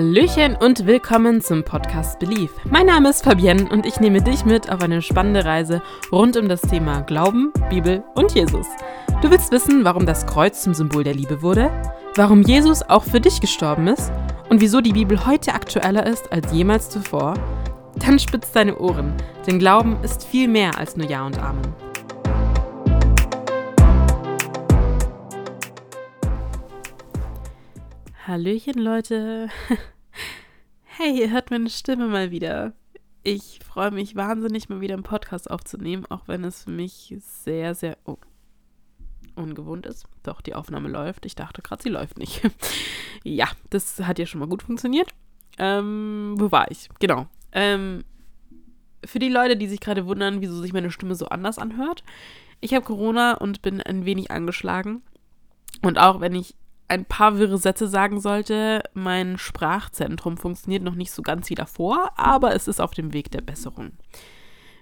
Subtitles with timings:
[0.00, 2.50] Hallöchen und willkommen zum Podcast Belief.
[2.64, 6.48] Mein Name ist Fabienne und ich nehme dich mit auf eine spannende Reise rund um
[6.48, 8.66] das Thema Glauben, Bibel und Jesus.
[9.20, 11.70] Du willst wissen, warum das Kreuz zum Symbol der Liebe wurde,
[12.16, 14.10] warum Jesus auch für dich gestorben ist
[14.48, 17.34] und wieso die Bibel heute aktueller ist als jemals zuvor?
[17.96, 19.12] Dann spitz deine Ohren,
[19.46, 21.74] denn Glauben ist viel mehr als nur Ja und Amen.
[28.26, 29.48] Hallöchen, Leute.
[30.96, 32.72] Hey, ihr hört meine Stimme mal wieder.
[33.22, 37.76] Ich freue mich wahnsinnig, mal wieder einen Podcast aufzunehmen, auch wenn es für mich sehr,
[37.76, 38.18] sehr oh,
[39.36, 40.06] ungewohnt ist.
[40.24, 41.24] Doch, die Aufnahme läuft.
[41.26, 42.42] Ich dachte gerade, sie läuft nicht.
[43.22, 45.10] ja, das hat ja schon mal gut funktioniert.
[45.58, 46.88] Ähm, wo war ich?
[46.98, 47.28] Genau.
[47.52, 48.04] Ähm,
[49.04, 52.02] für die Leute, die sich gerade wundern, wieso sich meine Stimme so anders anhört.
[52.60, 55.02] Ich habe Corona und bin ein wenig angeschlagen.
[55.82, 56.56] Und auch wenn ich
[56.90, 58.82] ein paar wirre Sätze sagen sollte.
[58.94, 63.30] Mein Sprachzentrum funktioniert noch nicht so ganz wie davor, aber es ist auf dem Weg
[63.30, 63.92] der Besserung.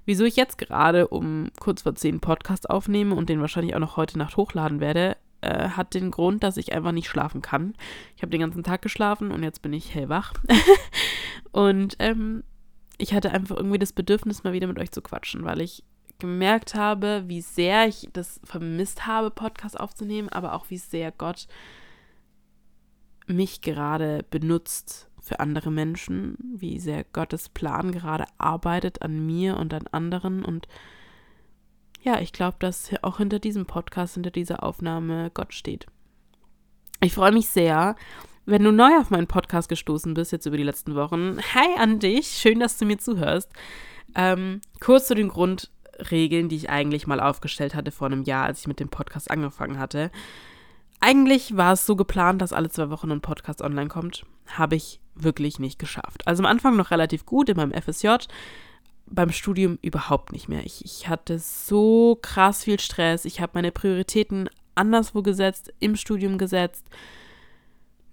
[0.07, 3.99] Wieso ich jetzt gerade um kurz vor zehn Podcast aufnehme und den wahrscheinlich auch noch
[3.99, 7.75] heute Nacht hochladen werde, äh, hat den Grund, dass ich einfach nicht schlafen kann.
[8.17, 10.33] Ich habe den ganzen Tag geschlafen und jetzt bin ich hellwach.
[11.53, 12.43] und ähm,
[12.97, 15.85] ich hatte einfach irgendwie das Bedürfnis, mal wieder mit euch zu quatschen, weil ich
[16.19, 21.47] gemerkt habe, wie sehr ich das vermisst habe, Podcast aufzunehmen, aber auch wie sehr Gott
[23.29, 29.75] mich gerade benutzt für andere Menschen, wie sehr Gottes Plan gerade arbeitet an mir und
[29.75, 30.45] an anderen.
[30.45, 30.67] Und
[32.03, 35.87] ja, ich glaube, dass auch hinter diesem Podcast, hinter dieser Aufnahme Gott steht.
[37.01, 37.95] Ich freue mich sehr,
[38.47, 41.39] wenn du neu auf meinen Podcast gestoßen bist, jetzt über die letzten Wochen.
[41.55, 43.53] Hi an dich, schön, dass du mir zuhörst.
[44.15, 48.61] Ähm, kurz zu den Grundregeln, die ich eigentlich mal aufgestellt hatte vor einem Jahr, als
[48.61, 50.11] ich mit dem Podcast angefangen hatte.
[51.01, 54.25] Eigentlich war es so geplant, dass alle zwei Wochen ein Podcast online kommt.
[54.47, 56.27] Habe ich wirklich nicht geschafft.
[56.27, 58.09] Also am Anfang noch relativ gut in meinem FSJ,
[59.07, 60.65] beim Studium überhaupt nicht mehr.
[60.65, 63.25] Ich, ich hatte so krass viel Stress.
[63.25, 66.87] Ich habe meine Prioritäten anderswo gesetzt, im Studium gesetzt,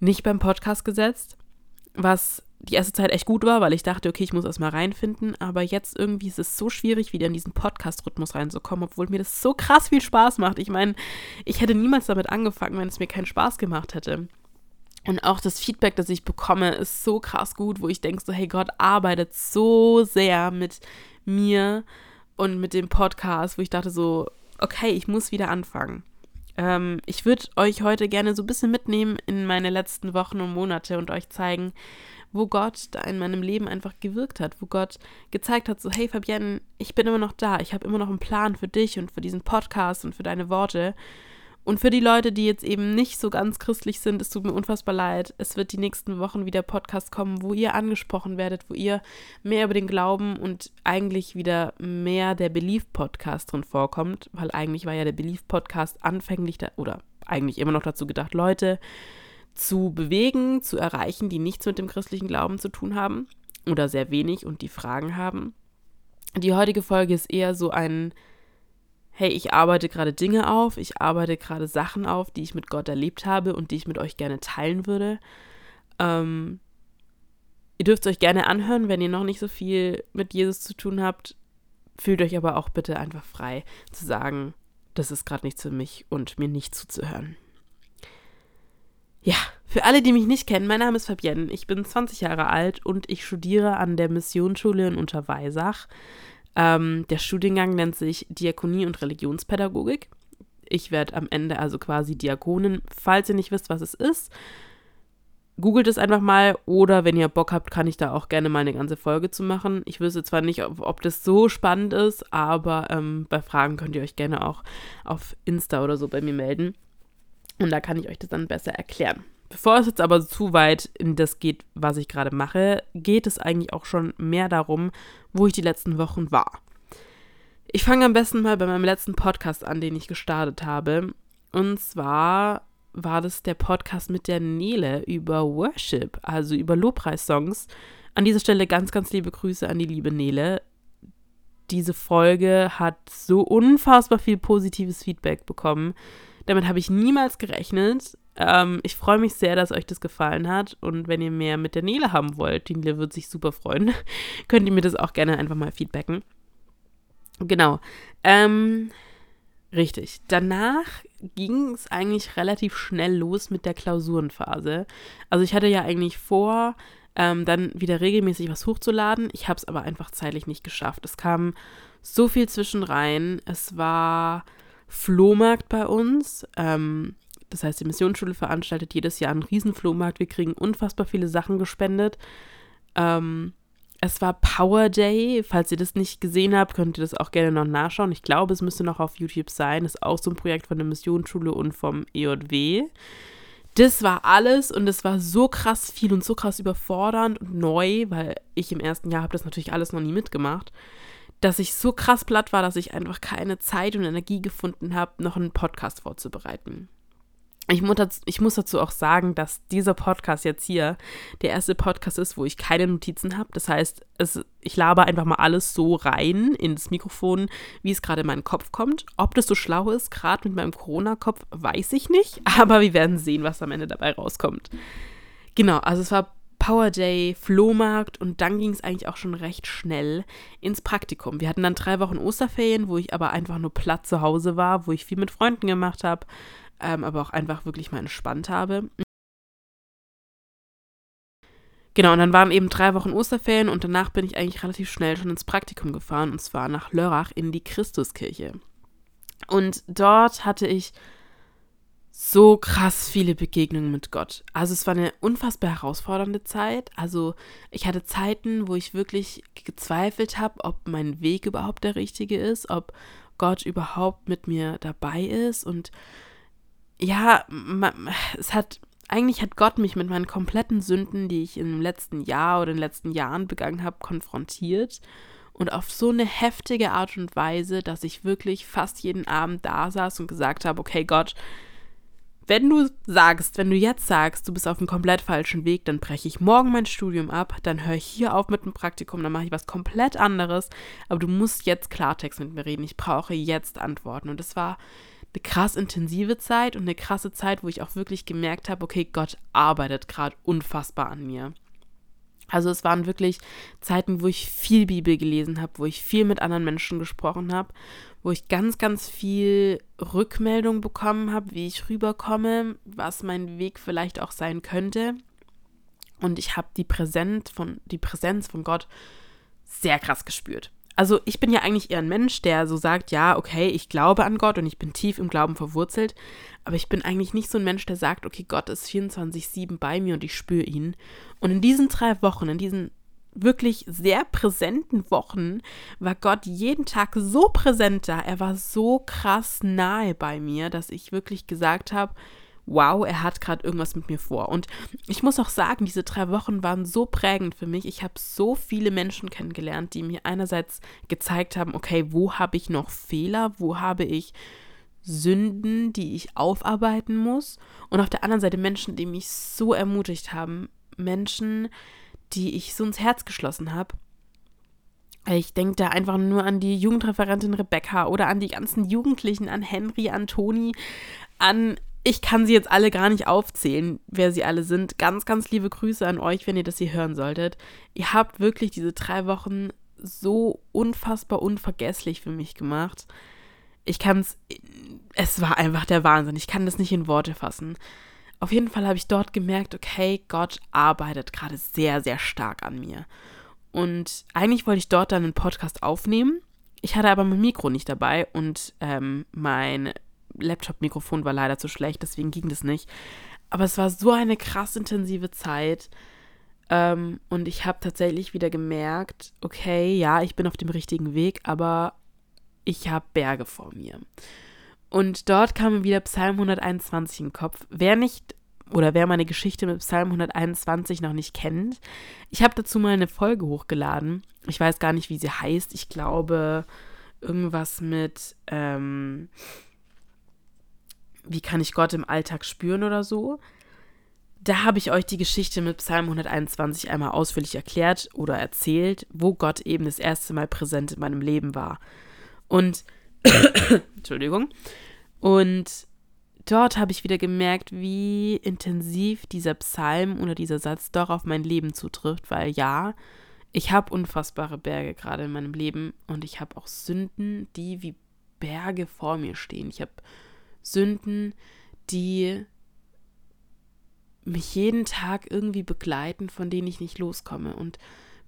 [0.00, 1.36] nicht beim Podcast gesetzt,
[1.94, 5.34] was die erste Zeit echt gut war, weil ich dachte, okay, ich muss erstmal reinfinden,
[5.40, 9.40] aber jetzt irgendwie ist es so schwierig, wieder in diesen Podcast-Rhythmus reinzukommen, obwohl mir das
[9.40, 10.58] so krass viel Spaß macht.
[10.58, 10.94] Ich meine,
[11.44, 14.28] ich hätte niemals damit angefangen, wenn es mir keinen Spaß gemacht hätte.
[15.06, 18.32] Und auch das Feedback, das ich bekomme, ist so krass gut, wo ich denke so,
[18.32, 20.80] hey, Gott arbeitet so sehr mit
[21.24, 21.84] mir
[22.36, 24.26] und mit dem Podcast, wo ich dachte so,
[24.58, 26.02] okay, ich muss wieder anfangen.
[26.56, 30.54] Ähm, ich würde euch heute gerne so ein bisschen mitnehmen in meine letzten Wochen und
[30.54, 31.72] Monate und euch zeigen,
[32.32, 34.96] wo Gott da in meinem Leben einfach gewirkt hat, wo Gott
[35.30, 38.18] gezeigt hat, so, hey Fabienne, ich bin immer noch da, ich habe immer noch einen
[38.18, 40.94] Plan für dich und für diesen Podcast und für deine Worte.
[41.66, 44.52] Und für die Leute, die jetzt eben nicht so ganz christlich sind, es tut mir
[44.52, 45.34] unfassbar leid.
[45.36, 49.02] Es wird die nächsten Wochen wieder Podcast kommen, wo ihr angesprochen werdet, wo ihr
[49.42, 54.92] mehr über den Glauben und eigentlich wieder mehr der Belief-Podcast drin vorkommt, weil eigentlich war
[54.92, 58.78] ja der Belief-Podcast anfänglich da, oder eigentlich immer noch dazu gedacht, Leute,
[59.56, 63.26] zu bewegen, zu erreichen, die nichts mit dem christlichen Glauben zu tun haben
[63.68, 65.54] oder sehr wenig und die Fragen haben.
[66.36, 68.12] Die heutige Folge ist eher so ein,
[69.10, 72.88] hey, ich arbeite gerade Dinge auf, ich arbeite gerade Sachen auf, die ich mit Gott
[72.88, 75.18] erlebt habe und die ich mit euch gerne teilen würde.
[75.98, 76.60] Ähm,
[77.78, 80.74] ihr dürft es euch gerne anhören, wenn ihr noch nicht so viel mit Jesus zu
[80.74, 81.34] tun habt.
[81.98, 84.52] Fühlt euch aber auch bitte einfach frei zu sagen,
[84.92, 87.36] das ist gerade nichts für mich und mir nicht zuzuhören.
[89.26, 89.34] Ja,
[89.66, 91.50] für alle, die mich nicht kennen, mein Name ist Fabienne.
[91.50, 95.88] Ich bin 20 Jahre alt und ich studiere an der Missionsschule in Unterweisach.
[96.54, 100.10] Ähm, der Studiengang nennt sich Diakonie und Religionspädagogik.
[100.68, 102.82] Ich werde am Ende also quasi Diakonin.
[102.96, 104.30] Falls ihr nicht wisst, was es ist,
[105.60, 108.60] googelt es einfach mal oder wenn ihr Bock habt, kann ich da auch gerne mal
[108.60, 109.82] eine ganze Folge zu machen.
[109.86, 113.96] Ich wüsste zwar nicht, ob, ob das so spannend ist, aber ähm, bei Fragen könnt
[113.96, 114.62] ihr euch gerne auch
[115.04, 116.76] auf Insta oder so bei mir melden.
[117.58, 119.24] Und da kann ich euch das dann besser erklären.
[119.48, 123.38] Bevor es jetzt aber zu weit in das geht, was ich gerade mache, geht es
[123.38, 124.90] eigentlich auch schon mehr darum,
[125.32, 126.60] wo ich die letzten Wochen war.
[127.68, 131.14] Ich fange am besten mal bei meinem letzten Podcast an, den ich gestartet habe.
[131.52, 132.62] Und zwar
[132.92, 137.68] war das der Podcast mit der Nele über Worship, also über Lobpreissongs.
[138.14, 140.62] An dieser Stelle ganz, ganz liebe Grüße an die liebe Nele.
[141.70, 145.94] Diese Folge hat so unfassbar viel positives Feedback bekommen.
[146.46, 148.16] Damit habe ich niemals gerechnet.
[148.36, 150.76] Ähm, ich freue mich sehr, dass euch das gefallen hat.
[150.80, 153.92] Und wenn ihr mehr mit der Nele haben wollt, die Nele wird sich super freuen,
[154.48, 156.22] könnt ihr mir das auch gerne einfach mal feedbacken.
[157.38, 157.80] Genau.
[158.24, 158.90] Ähm,
[159.72, 160.20] Richtig.
[160.28, 160.86] Danach
[161.34, 164.86] ging es eigentlich relativ schnell los mit der Klausurenphase.
[165.28, 166.76] Also ich hatte ja eigentlich vor,
[167.16, 169.28] ähm, dann wieder regelmäßig was hochzuladen.
[169.32, 171.04] Ich habe es aber einfach zeitlich nicht geschafft.
[171.04, 171.54] Es kam
[172.00, 173.40] so viel zwischen rein.
[173.44, 174.44] Es war
[174.88, 176.46] Flohmarkt bei uns.
[176.56, 177.16] Ähm,
[177.50, 180.18] das heißt, die Missionsschule veranstaltet jedes Jahr einen Riesenflohmarkt.
[180.18, 182.18] Wir kriegen unfassbar viele Sachen gespendet.
[182.94, 183.52] Ähm,
[184.00, 185.42] es war Power Day.
[185.42, 188.12] Falls ihr das nicht gesehen habt, könnt ihr das auch gerne noch nachschauen.
[188.12, 189.84] Ich glaube, es müsste noch auf YouTube sein.
[189.84, 192.84] Das ist auch so ein Projekt von der Missionsschule und vom EJW.
[193.74, 198.06] Das war alles und es war so krass viel und so krass überfordernd und neu,
[198.08, 200.72] weil ich im ersten Jahr habe das natürlich alles noch nie mitgemacht,
[201.40, 205.22] dass ich so krass platt war, dass ich einfach keine Zeit und Energie gefunden habe,
[205.22, 206.88] noch einen Podcast vorzubereiten.
[207.68, 210.96] Ich muss, dazu, ich muss dazu auch sagen, dass dieser Podcast jetzt hier
[211.42, 213.48] der erste Podcast ist, wo ich keine Notizen habe.
[213.54, 217.48] Das heißt, es, ich laber einfach mal alles so rein ins Mikrofon,
[217.82, 219.04] wie es gerade in meinen Kopf kommt.
[219.16, 222.40] Ob das so schlau ist, gerade mit meinem Corona-Kopf, weiß ich nicht.
[222.60, 224.70] Aber wir werden sehen, was am Ende dabei rauskommt.
[225.56, 226.35] Genau, also es war
[226.66, 230.24] Power Day, Flohmarkt und dann ging es eigentlich auch schon recht schnell
[230.60, 231.40] ins Praktikum.
[231.40, 234.86] Wir hatten dann drei Wochen Osterferien, wo ich aber einfach nur platt zu Hause war,
[234.88, 236.26] wo ich viel mit Freunden gemacht habe
[236.80, 238.90] ähm, aber auch einfach wirklich mal entspannt habe.
[241.94, 245.16] Genau, und dann waren eben drei Wochen Osterferien und danach bin ich eigentlich relativ schnell
[245.16, 248.52] schon ins Praktikum gefahren und zwar nach Lörrach in die Christuskirche.
[249.48, 250.92] Und dort hatte ich
[252.18, 254.42] so krass viele Begegnungen mit Gott.
[254.54, 256.90] Also es war eine unfassbar herausfordernde Zeit.
[256.96, 257.34] Also
[257.70, 262.70] ich hatte Zeiten, wo ich wirklich gezweifelt habe, ob mein Weg überhaupt der richtige ist,
[262.70, 262.94] ob
[263.36, 265.90] Gott überhaupt mit mir dabei ist und
[266.98, 267.44] ja,
[268.38, 272.62] es hat, eigentlich hat Gott mich mit meinen kompletten Sünden, die ich im letzten Jahr
[272.62, 275.02] oder in den letzten Jahren begangen habe, konfrontiert.
[275.52, 279.90] Und auf so eine heftige Art und Weise, dass ich wirklich fast jeden Abend da
[279.90, 281.34] saß und gesagt habe, okay Gott,
[282.46, 285.98] wenn du sagst, wenn du jetzt sagst, du bist auf einem komplett falschen Weg, dann
[285.98, 289.32] breche ich morgen mein Studium ab, dann höre ich hier auf mit dem Praktikum, dann
[289.32, 290.70] mache ich was komplett anderes,
[291.08, 294.28] aber du musst jetzt Klartext mit mir reden, ich brauche jetzt Antworten.
[294.28, 294.78] Und es war
[295.34, 299.04] eine krass intensive Zeit und eine krasse Zeit, wo ich auch wirklich gemerkt habe, okay,
[299.04, 301.52] Gott arbeitet gerade unfassbar an mir.
[302.48, 303.38] Also es waren wirklich
[303.80, 307.72] Zeiten, wo ich viel Bibel gelesen habe, wo ich viel mit anderen Menschen gesprochen habe,
[308.22, 314.20] wo ich ganz, ganz viel Rückmeldung bekommen habe, wie ich rüberkomme, was mein Weg vielleicht
[314.20, 315.14] auch sein könnte.
[316.20, 318.88] Und ich habe die Präsenz von, die Präsenz von Gott
[319.64, 323.36] sehr krass gespürt also ich bin ja eigentlich eher ein Mensch, der so sagt, ja,
[323.36, 326.14] okay, ich glaube an Gott und ich bin tief im Glauben verwurzelt,
[326.66, 330.00] aber ich bin eigentlich nicht so ein Mensch, der sagt, okay, Gott ist 24/7 bei
[330.00, 330.96] mir und ich spüre ihn.
[331.40, 332.90] Und in diesen drei Wochen, in diesen
[333.32, 335.60] wirklich sehr präsenten Wochen
[336.00, 340.90] war Gott jeden Tag so präsent da, er war so krass nahe bei mir, dass
[340.90, 342.14] ich wirklich gesagt habe,
[342.64, 344.48] wow, er hat gerade irgendwas mit mir vor.
[344.48, 344.66] Und
[345.06, 347.86] ich muss auch sagen, diese drei Wochen waren so prägend für mich.
[347.86, 352.68] Ich habe so viele Menschen kennengelernt, die mir einerseits gezeigt haben, okay, wo habe ich
[352.68, 354.32] noch Fehler, wo habe ich
[355.06, 357.58] Sünden, die ich aufarbeiten muss.
[357.88, 360.68] Und auf der anderen Seite Menschen, die mich so ermutigt haben.
[360.96, 361.68] Menschen,
[362.32, 363.94] die ich so ins Herz geschlossen habe.
[365.28, 369.62] Ich denke da einfach nur an die Jugendreferentin Rebecca oder an die ganzen Jugendlichen, an
[369.62, 370.72] Henry, an Toni,
[371.38, 374.96] an ich kann sie jetzt alle gar nicht aufzählen, wer sie alle sind.
[374.96, 377.58] Ganz, ganz liebe Grüße an euch, wenn ihr das hier hören solltet.
[377.94, 383.08] Ihr habt wirklich diese drei Wochen so unfassbar unvergesslich für mich gemacht.
[383.86, 384.36] Ich kann es,
[385.14, 386.36] es war einfach der Wahnsinn.
[386.36, 387.78] Ich kann das nicht in Worte fassen.
[388.38, 392.78] Auf jeden Fall habe ich dort gemerkt, okay, Gott arbeitet gerade sehr, sehr stark an
[392.78, 393.06] mir.
[393.72, 396.40] Und eigentlich wollte ich dort dann einen Podcast aufnehmen.
[396.82, 399.92] Ich hatte aber mein Mikro nicht dabei und ähm, mein
[400.38, 402.88] Laptop-Mikrofon war leider zu schlecht, deswegen ging das nicht.
[403.48, 405.88] Aber es war so eine krass intensive Zeit.
[406.68, 411.40] Ähm, und ich habe tatsächlich wieder gemerkt, okay, ja, ich bin auf dem richtigen Weg,
[411.44, 411.94] aber
[412.66, 413.98] ich habe Berge vor mir.
[414.90, 417.66] Und dort kam mir wieder Psalm 121 im Kopf.
[417.70, 418.34] Wer nicht
[418.70, 421.80] oder wer meine Geschichte mit Psalm 121 noch nicht kennt,
[422.30, 424.22] ich habe dazu mal eine Folge hochgeladen.
[424.46, 425.72] Ich weiß gar nicht, wie sie heißt.
[425.72, 426.64] Ich glaube,
[427.20, 429.28] irgendwas mit ähm,
[431.24, 433.38] wie kann ich Gott im Alltag spüren oder so.
[434.40, 439.34] Da habe ich euch die Geschichte mit Psalm 121 einmal ausführlich erklärt oder erzählt, wo
[439.34, 441.80] Gott eben das erste Mal präsent in meinem Leben war.
[442.48, 442.84] Und,
[443.96, 444.48] Entschuldigung,
[445.20, 445.86] und
[446.44, 451.42] dort habe ich wieder gemerkt, wie intensiv dieser Psalm oder dieser Satz doch auf mein
[451.42, 452.94] Leben zutrifft, weil ja,
[453.52, 457.94] ich habe unfassbare Berge gerade in meinem Leben und ich habe auch Sünden, die wie
[458.38, 459.68] Berge vor mir stehen.
[459.68, 459.92] Ich habe
[460.62, 461.34] Sünden,
[461.90, 462.44] die
[464.24, 467.54] mich jeden Tag irgendwie begleiten, von denen ich nicht loskomme.
[467.56, 467.78] Und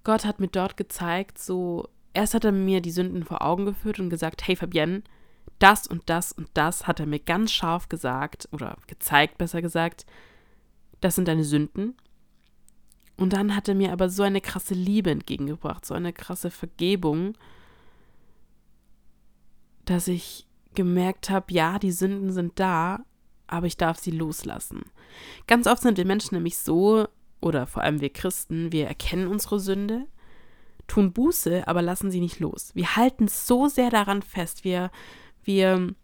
[0.03, 3.99] Gott hat mir dort gezeigt, so, erst hat er mir die Sünden vor Augen geführt
[3.99, 5.03] und gesagt, hey Fabienne,
[5.59, 10.05] das und das und das hat er mir ganz scharf gesagt oder gezeigt, besser gesagt,
[11.01, 11.95] das sind deine Sünden.
[13.17, 17.37] Und dann hat er mir aber so eine krasse Liebe entgegengebracht, so eine krasse Vergebung,
[19.83, 23.03] dass ich gemerkt habe, ja, die Sünden sind da,
[23.47, 24.83] aber ich darf sie loslassen.
[25.47, 27.07] Ganz oft sind wir Menschen nämlich so,
[27.41, 30.07] oder vor allem wir Christen, wir erkennen unsere Sünde,
[30.89, 32.71] tun Buße, aber lassen sie nicht los.
[32.73, 34.91] Wir halten so sehr daran fest, wir,
[35.43, 35.95] wir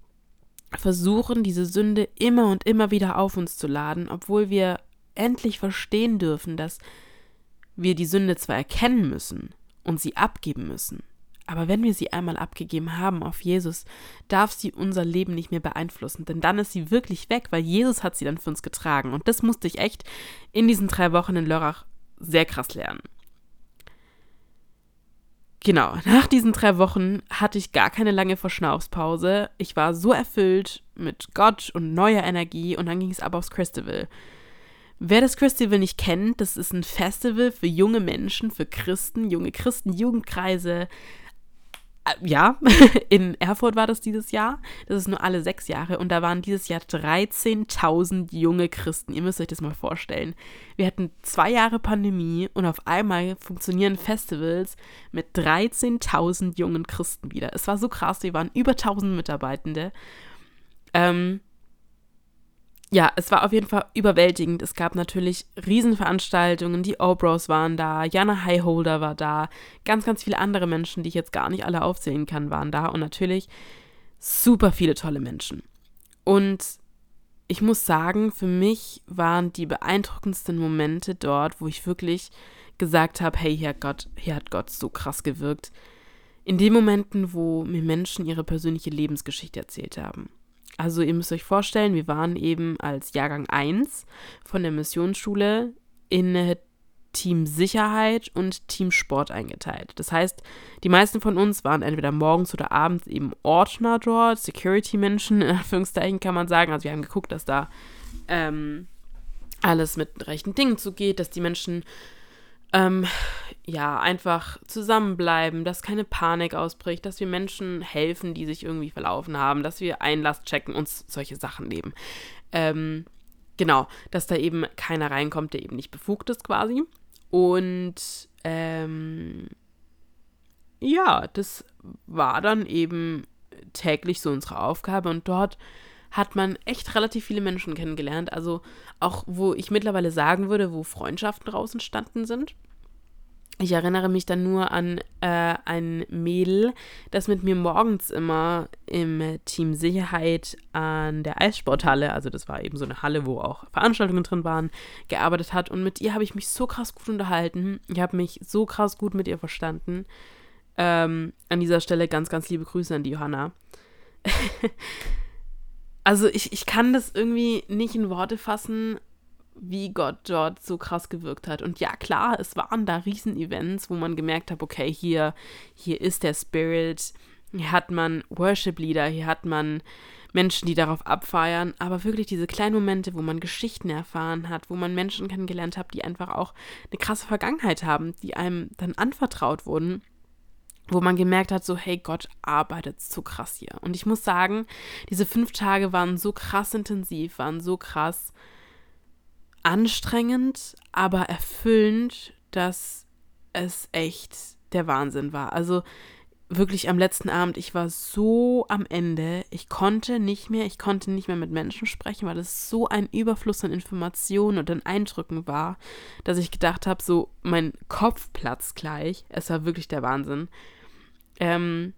[0.77, 4.79] versuchen, diese Sünde immer und immer wieder auf uns zu laden, obwohl wir
[5.15, 6.79] endlich verstehen dürfen, dass
[7.75, 9.49] wir die Sünde zwar erkennen müssen
[9.83, 11.03] und sie abgeben müssen,
[11.47, 13.85] aber wenn wir sie einmal abgegeben haben auf Jesus,
[14.27, 18.03] darf sie unser Leben nicht mehr beeinflussen, denn dann ist sie wirklich weg, weil Jesus
[18.03, 19.13] hat sie dann für uns getragen.
[19.13, 20.03] Und das musste ich echt
[20.51, 21.85] in diesen drei Wochen in Lörrach
[22.19, 23.01] sehr krass lernen.
[25.65, 29.49] Genau, nach diesen drei Wochen hatte ich gar keine lange Verschnaufspause.
[29.57, 33.49] Ich war so erfüllt mit Gott und neuer Energie und dann ging es ab aufs
[33.49, 34.07] Christival.
[34.99, 39.51] Wer das Christival nicht kennt, das ist ein Festival für junge Menschen, für Christen, junge
[39.51, 40.87] Christen, Jugendkreise,
[42.21, 42.59] ja,
[43.09, 44.59] in Erfurt war das dieses Jahr.
[44.87, 45.97] Das ist nur alle sechs Jahre.
[45.97, 49.13] Und da waren dieses Jahr 13.000 junge Christen.
[49.13, 50.35] Ihr müsst euch das mal vorstellen.
[50.75, 54.75] Wir hatten zwei Jahre Pandemie und auf einmal funktionieren Festivals
[55.11, 57.51] mit 13.000 jungen Christen wieder.
[57.53, 58.23] Es war so krass.
[58.23, 59.91] Wir waren über 1000 Mitarbeitende.
[60.93, 61.41] Ähm,
[62.95, 64.61] ja, es war auf jeden Fall überwältigend.
[64.61, 69.49] Es gab natürlich Riesenveranstaltungen, die Obros waren da, Jana Highholder war da,
[69.83, 72.85] ganz, ganz viele andere Menschen, die ich jetzt gar nicht alle aufzählen kann, waren da
[72.85, 73.49] und natürlich
[74.17, 75.61] super viele tolle Menschen.
[76.23, 76.63] Und
[77.49, 82.31] ich muss sagen, für mich waren die beeindruckendsten Momente dort, wo ich wirklich
[82.77, 85.73] gesagt habe, hey, hier hat Gott, hier hat Gott so krass gewirkt.
[86.45, 90.29] In den Momenten, wo mir Menschen ihre persönliche Lebensgeschichte erzählt haben.
[90.77, 94.05] Also ihr müsst euch vorstellen, wir waren eben als Jahrgang 1
[94.45, 95.73] von der Missionsschule
[96.09, 96.55] in
[97.15, 99.93] Team Sicherheit und Team Sport eingeteilt.
[99.95, 100.43] Das heißt,
[100.83, 106.19] die meisten von uns waren entweder morgens oder abends eben Ordner dort, Security-Menschen, in Anführungszeichen
[106.19, 106.73] kann man sagen.
[106.73, 107.69] Also wir haben geguckt, dass da
[108.27, 108.87] ähm,
[109.61, 111.85] alles mit rechten Dingen zugeht, dass die Menschen
[112.75, 113.07] ähm,
[113.65, 119.37] ja, einfach zusammenbleiben, dass keine Panik ausbricht, dass wir Menschen helfen, die sich irgendwie verlaufen
[119.37, 121.93] haben, dass wir Einlass checken, und solche Sachen nehmen.
[122.51, 123.05] Ähm,
[123.55, 126.83] genau, dass da eben keiner reinkommt, der eben nicht befugt ist quasi.
[127.31, 129.47] Und ähm,
[130.81, 131.63] ja, das
[132.07, 133.25] war dann eben
[133.71, 135.57] täglich so unsere Aufgabe und dort
[136.15, 138.31] hat man echt relativ viele Menschen kennengelernt.
[138.31, 138.61] Also
[139.01, 142.55] auch, wo ich mittlerweile sagen würde, wo Freundschaften draus entstanden sind.
[143.57, 146.73] Ich erinnere mich dann nur an äh, ein Mädel,
[147.11, 152.77] das mit mir morgens immer im Team Sicherheit an der Eissporthalle, also das war eben
[152.77, 154.71] so eine Halle, wo auch Veranstaltungen drin waren,
[155.07, 155.69] gearbeitet hat.
[155.69, 157.79] Und mit ihr habe ich mich so krass gut unterhalten.
[157.87, 160.05] Ich habe mich so krass gut mit ihr verstanden.
[160.77, 163.51] Ähm, an dieser Stelle ganz, ganz liebe Grüße an die Johanna.
[166.05, 168.99] also ich, ich kann das irgendwie nicht in Worte fassen,
[169.55, 171.61] wie Gott dort so krass gewirkt hat.
[171.61, 175.33] Und ja, klar, es waren da Riesenevents, wo man gemerkt hat, okay, hier,
[175.73, 177.13] hier ist der Spirit,
[177.51, 179.81] hier hat man Worship-Lieder, hier hat man
[180.31, 184.75] Menschen, die darauf abfeiern, aber wirklich diese kleinen Momente, wo man Geschichten erfahren hat, wo
[184.75, 186.53] man Menschen kennengelernt hat, die einfach auch
[186.91, 190.03] eine krasse Vergangenheit haben, die einem dann anvertraut wurden,
[190.87, 193.77] wo man gemerkt hat, so, hey, Gott arbeitet so krass hier.
[193.81, 194.67] Und ich muss sagen,
[195.09, 198.33] diese fünf Tage waren so krass intensiv, waren so krass
[199.63, 203.05] anstrengend, aber erfüllend, dass
[203.53, 204.37] es echt
[204.73, 205.53] der Wahnsinn war.
[205.53, 205.81] Also
[206.47, 211.09] wirklich am letzten Abend, ich war so am Ende, ich konnte nicht mehr, ich konnte
[211.11, 215.47] nicht mehr mit Menschen sprechen, weil es so ein Überfluss an Informationen und an Eindrücken
[215.47, 215.77] war,
[216.23, 219.25] dass ich gedacht habe, so mein Kopf platzt gleich.
[219.29, 220.47] Es war wirklich der Wahnsinn.
[221.39, 221.93] Ähm,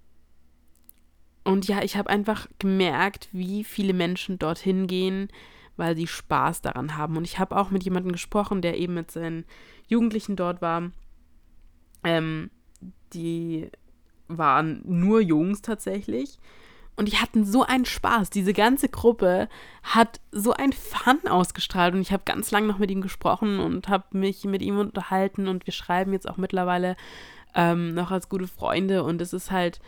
[1.43, 5.27] und ja, ich habe einfach gemerkt, wie viele Menschen dorthin gehen,
[5.75, 7.17] weil sie Spaß daran haben.
[7.17, 9.45] Und ich habe auch mit jemandem gesprochen, der eben mit seinen
[9.87, 10.91] Jugendlichen dort war.
[12.03, 12.49] Ähm,
[13.13, 13.69] die
[14.27, 16.37] waren nur Jungs tatsächlich.
[16.95, 18.31] Und die hatten so einen Spaß.
[18.31, 19.49] Diese ganze Gruppe
[19.83, 21.93] hat so ein Fun ausgestrahlt.
[21.93, 25.47] Und ich habe ganz lange noch mit ihm gesprochen und habe mich mit ihm unterhalten.
[25.47, 26.95] Und wir schreiben jetzt auch mittlerweile
[27.53, 29.03] ähm, noch als gute Freunde.
[29.03, 29.79] Und es ist halt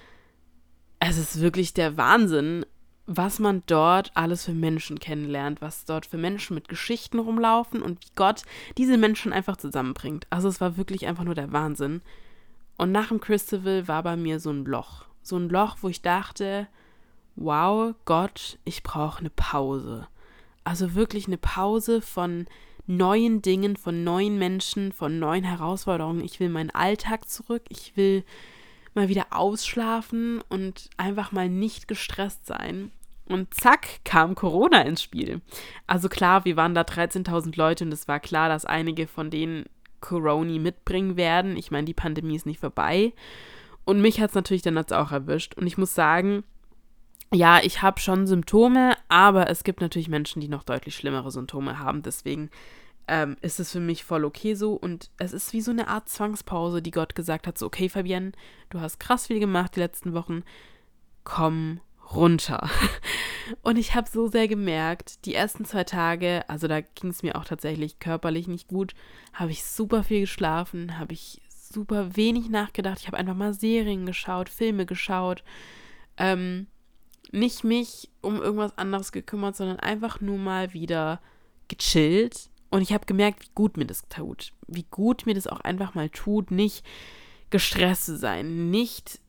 [0.99, 2.65] es ist wirklich der Wahnsinn,
[3.05, 8.03] was man dort alles für Menschen kennenlernt, was dort für Menschen mit Geschichten rumlaufen und
[8.05, 8.43] wie Gott
[8.77, 10.27] diese Menschen einfach zusammenbringt.
[10.29, 12.01] Also es war wirklich einfach nur der Wahnsinn.
[12.79, 15.03] Und nach dem Christabel war bei mir so ein Loch.
[15.21, 16.69] So ein Loch, wo ich dachte,
[17.35, 20.07] wow, Gott, ich brauche eine Pause.
[20.63, 22.47] Also wirklich eine Pause von
[22.87, 26.23] neuen Dingen, von neuen Menschen, von neuen Herausforderungen.
[26.23, 27.63] Ich will meinen Alltag zurück.
[27.67, 28.23] Ich will
[28.93, 32.91] mal wieder ausschlafen und einfach mal nicht gestresst sein.
[33.25, 35.41] Und zack, kam Corona ins Spiel.
[35.85, 39.65] Also klar, wir waren da 13.000 Leute und es war klar, dass einige von denen
[40.01, 41.57] Corona mitbringen werden.
[41.57, 43.13] Ich meine, die Pandemie ist nicht vorbei.
[43.85, 45.55] Und mich hat es natürlich dann jetzt auch erwischt.
[45.55, 46.43] Und ich muss sagen,
[47.33, 51.79] ja, ich habe schon Symptome, aber es gibt natürlich Menschen, die noch deutlich schlimmere Symptome
[51.79, 52.01] haben.
[52.01, 52.49] Deswegen
[53.07, 54.73] ähm, ist es für mich voll okay so.
[54.73, 58.31] Und es ist wie so eine Art Zwangspause, die Gott gesagt hat: so, okay, Fabienne,
[58.69, 60.43] du hast krass viel gemacht die letzten Wochen.
[61.23, 61.81] Komm
[62.13, 62.69] runter.
[63.63, 67.35] Und ich habe so sehr gemerkt, die ersten zwei Tage, also da ging es mir
[67.35, 68.93] auch tatsächlich körperlich nicht gut,
[69.33, 72.99] habe ich super viel geschlafen, habe ich super wenig nachgedacht.
[72.99, 75.43] Ich habe einfach mal Serien geschaut, Filme geschaut.
[76.17, 76.67] Ähm,
[77.31, 81.21] nicht mich um irgendwas anderes gekümmert, sondern einfach nur mal wieder
[81.67, 82.49] gechillt.
[82.71, 84.53] Und ich habe gemerkt, wie gut mir das tut.
[84.67, 86.85] Wie gut mir das auch einfach mal tut, nicht
[87.49, 89.19] gestresst zu sein, nicht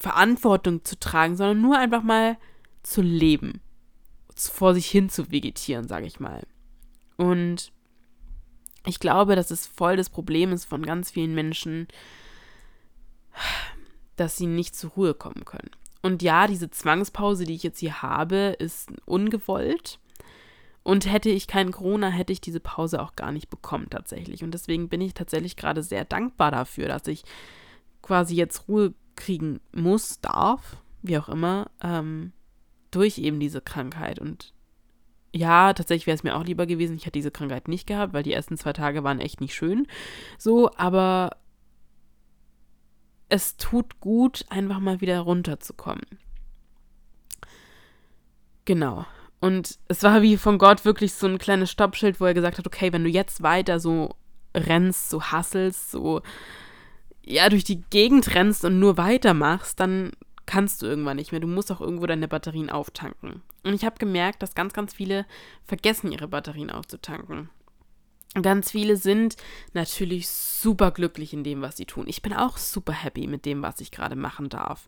[0.00, 2.38] Verantwortung zu tragen, sondern nur einfach mal
[2.82, 3.60] zu leben.
[4.34, 6.42] Vor sich hin zu vegetieren, sage ich mal.
[7.18, 7.70] Und
[8.86, 11.86] ich glaube, dass es voll das Problem ist von ganz vielen Menschen,
[14.16, 15.70] dass sie nicht zur Ruhe kommen können.
[16.00, 19.98] Und ja, diese Zwangspause, die ich jetzt hier habe, ist ungewollt.
[20.82, 24.42] Und hätte ich keinen Corona, hätte ich diese Pause auch gar nicht bekommen tatsächlich.
[24.42, 27.22] Und deswegen bin ich tatsächlich gerade sehr dankbar dafür, dass ich
[28.00, 32.32] quasi jetzt Ruhe kriegen muss, darf, wie auch immer, ähm,
[32.90, 34.18] durch eben diese Krankheit.
[34.18, 34.52] Und
[35.32, 38.24] ja, tatsächlich wäre es mir auch lieber gewesen, ich hätte diese Krankheit nicht gehabt, weil
[38.24, 39.86] die ersten zwei Tage waren echt nicht schön.
[40.38, 41.36] So, aber
[43.28, 46.04] es tut gut, einfach mal wieder runterzukommen.
[48.64, 49.06] Genau.
[49.40, 52.66] Und es war wie von Gott wirklich so ein kleines Stoppschild, wo er gesagt hat,
[52.66, 54.16] okay, wenn du jetzt weiter so
[54.54, 56.22] rennst, so hasselst, so
[57.24, 60.12] ja, durch die Gegend rennst und nur weitermachst, dann
[60.46, 61.40] kannst du irgendwann nicht mehr.
[61.40, 63.42] Du musst auch irgendwo deine Batterien auftanken.
[63.62, 65.26] Und ich habe gemerkt, dass ganz, ganz viele
[65.64, 67.50] vergessen, ihre Batterien aufzutanken.
[68.34, 69.36] Ganz viele sind
[69.74, 72.06] natürlich super glücklich in dem, was sie tun.
[72.06, 74.86] Ich bin auch super happy mit dem, was ich gerade machen darf.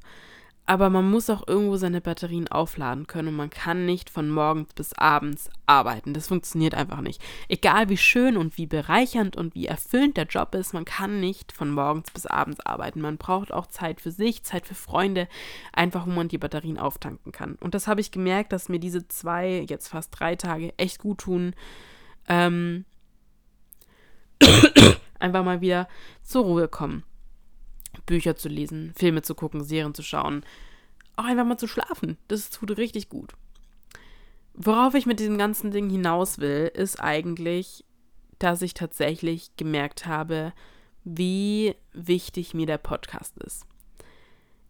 [0.64, 4.72] Aber man muss auch irgendwo seine Batterien aufladen können und man kann nicht von morgens
[4.74, 6.14] bis abends arbeiten.
[6.14, 7.20] Das funktioniert einfach nicht.
[7.48, 11.50] Egal wie schön und wie bereichernd und wie erfüllend der Job ist, man kann nicht
[11.50, 13.00] von morgens bis abends arbeiten.
[13.00, 15.26] Man braucht auch Zeit für sich, Zeit für Freunde,
[15.72, 17.56] einfach wo man die Batterien auftanken kann.
[17.56, 21.18] Und das habe ich gemerkt, dass mir diese zwei, jetzt fast drei Tage echt gut
[21.18, 21.54] tun.
[22.28, 22.84] Ähm,
[25.18, 25.88] einfach mal wieder
[26.22, 27.02] zur Ruhe kommen.
[28.06, 30.44] Bücher zu lesen, Filme zu gucken, Serien zu schauen,
[31.16, 32.16] auch einfach mal zu schlafen.
[32.28, 33.32] Das tut richtig gut.
[34.54, 37.84] Worauf ich mit diesem ganzen Ding hinaus will, ist eigentlich,
[38.38, 40.52] dass ich tatsächlich gemerkt habe,
[41.04, 43.66] wie wichtig mir der Podcast ist.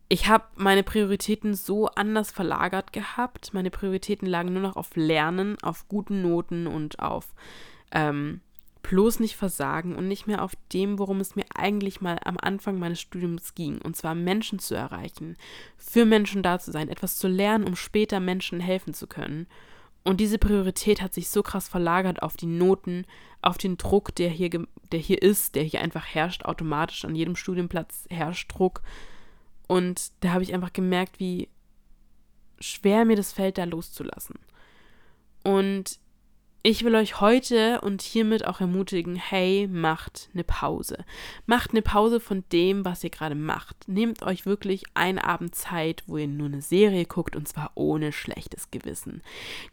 [0.08, 3.54] Ich habe meine Prioritäten so anders verlagert gehabt.
[3.54, 7.34] Meine Prioritäten lagen nur noch auf Lernen, auf guten Noten und auf
[7.92, 8.42] ähm,
[8.82, 12.78] bloß nicht versagen und nicht mehr auf dem, worum es mir eigentlich mal am Anfang
[12.78, 15.36] meines Studiums ging, und zwar Menschen zu erreichen,
[15.76, 19.46] für Menschen da zu sein, etwas zu lernen, um später Menschen helfen zu können.
[20.04, 23.06] Und diese Priorität hat sich so krass verlagert auf die Noten,
[23.40, 27.36] auf den Druck, der hier, der hier ist, der hier einfach herrscht, automatisch an jedem
[27.36, 28.82] Studienplatz herrscht Druck.
[29.68, 31.48] Und da habe ich einfach gemerkt, wie
[32.58, 34.36] schwer mir das fällt, da loszulassen.
[35.44, 36.00] Und
[36.64, 41.04] ich will euch heute und hiermit auch ermutigen, hey, macht eine Pause.
[41.44, 43.88] Macht eine Pause von dem, was ihr gerade macht.
[43.88, 48.12] Nehmt euch wirklich einen Abend Zeit, wo ihr nur eine Serie guckt und zwar ohne
[48.12, 49.22] schlechtes Gewissen.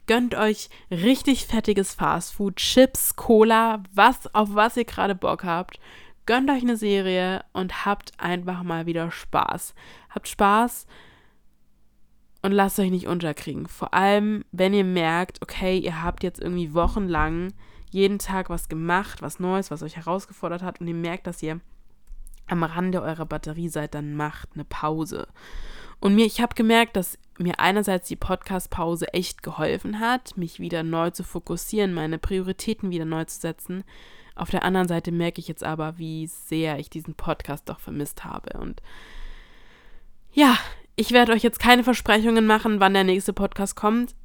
[0.07, 5.79] Gönnt euch richtig fettiges Fastfood, Chips, Cola, was auf was ihr gerade Bock habt.
[6.25, 9.75] Gönnt euch eine Serie und habt einfach mal wieder Spaß.
[10.09, 10.87] Habt Spaß
[12.41, 13.67] und lasst euch nicht unterkriegen.
[13.67, 17.53] Vor allem, wenn ihr merkt, okay, ihr habt jetzt irgendwie wochenlang
[17.89, 21.59] jeden Tag was gemacht, was Neues, was euch herausgefordert hat und ihr merkt, dass ihr
[22.47, 25.27] am Rande eurer Batterie seid, dann macht eine Pause.
[25.99, 30.83] Und mir, ich habe gemerkt, dass mir einerseits die Podcast-Pause echt geholfen hat, mich wieder
[30.83, 33.83] neu zu fokussieren, meine Prioritäten wieder neu zu setzen.
[34.35, 38.23] Auf der anderen Seite merke ich jetzt aber, wie sehr ich diesen Podcast doch vermisst
[38.23, 38.57] habe.
[38.57, 38.81] Und
[40.31, 40.57] ja,
[40.99, 44.15] ich werde euch jetzt keine Versprechungen machen, wann der nächste Podcast kommt.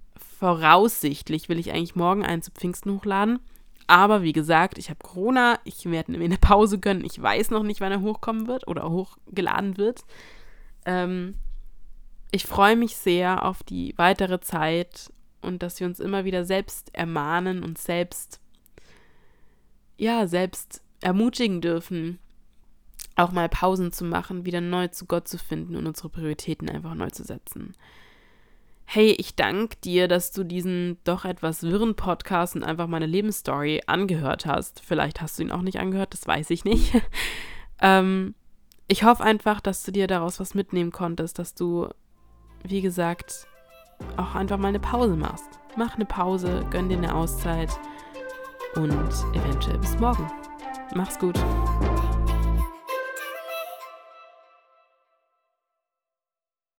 [0.41, 3.39] Voraussichtlich will ich eigentlich morgen einen zu Pfingsten hochladen.
[3.87, 7.05] Aber wie gesagt, ich habe Corona, ich werde mir eine Pause gönnen.
[7.05, 10.01] Ich weiß noch nicht, wann er hochkommen wird oder hochgeladen wird.
[10.85, 11.37] Ähm,
[12.33, 16.93] ich freue mich sehr auf die weitere Zeit und dass wir uns immer wieder selbst
[16.93, 18.41] ermahnen und selbst,
[19.97, 22.19] ja, selbst ermutigen dürfen,
[23.17, 26.95] auch mal Pausen zu machen, wieder neu zu Gott zu finden und unsere Prioritäten einfach
[26.95, 27.75] neu zu setzen.
[28.87, 33.83] Hey, ich danke dir, dass du diesen doch etwas wirren Podcast und einfach meine Lebensstory
[33.87, 34.81] angehört hast.
[34.85, 36.93] Vielleicht hast du ihn auch nicht angehört, das weiß ich nicht.
[37.81, 38.35] ähm,
[38.87, 41.89] ich hoffe einfach, dass du dir daraus was mitnehmen konntest, dass du,
[42.63, 43.47] wie gesagt,
[44.17, 45.49] auch einfach mal eine Pause machst.
[45.77, 47.71] Mach eine Pause, gönn dir eine Auszeit
[48.77, 48.93] und
[49.35, 50.31] eventuell bis morgen.
[50.95, 51.39] Mach's gut.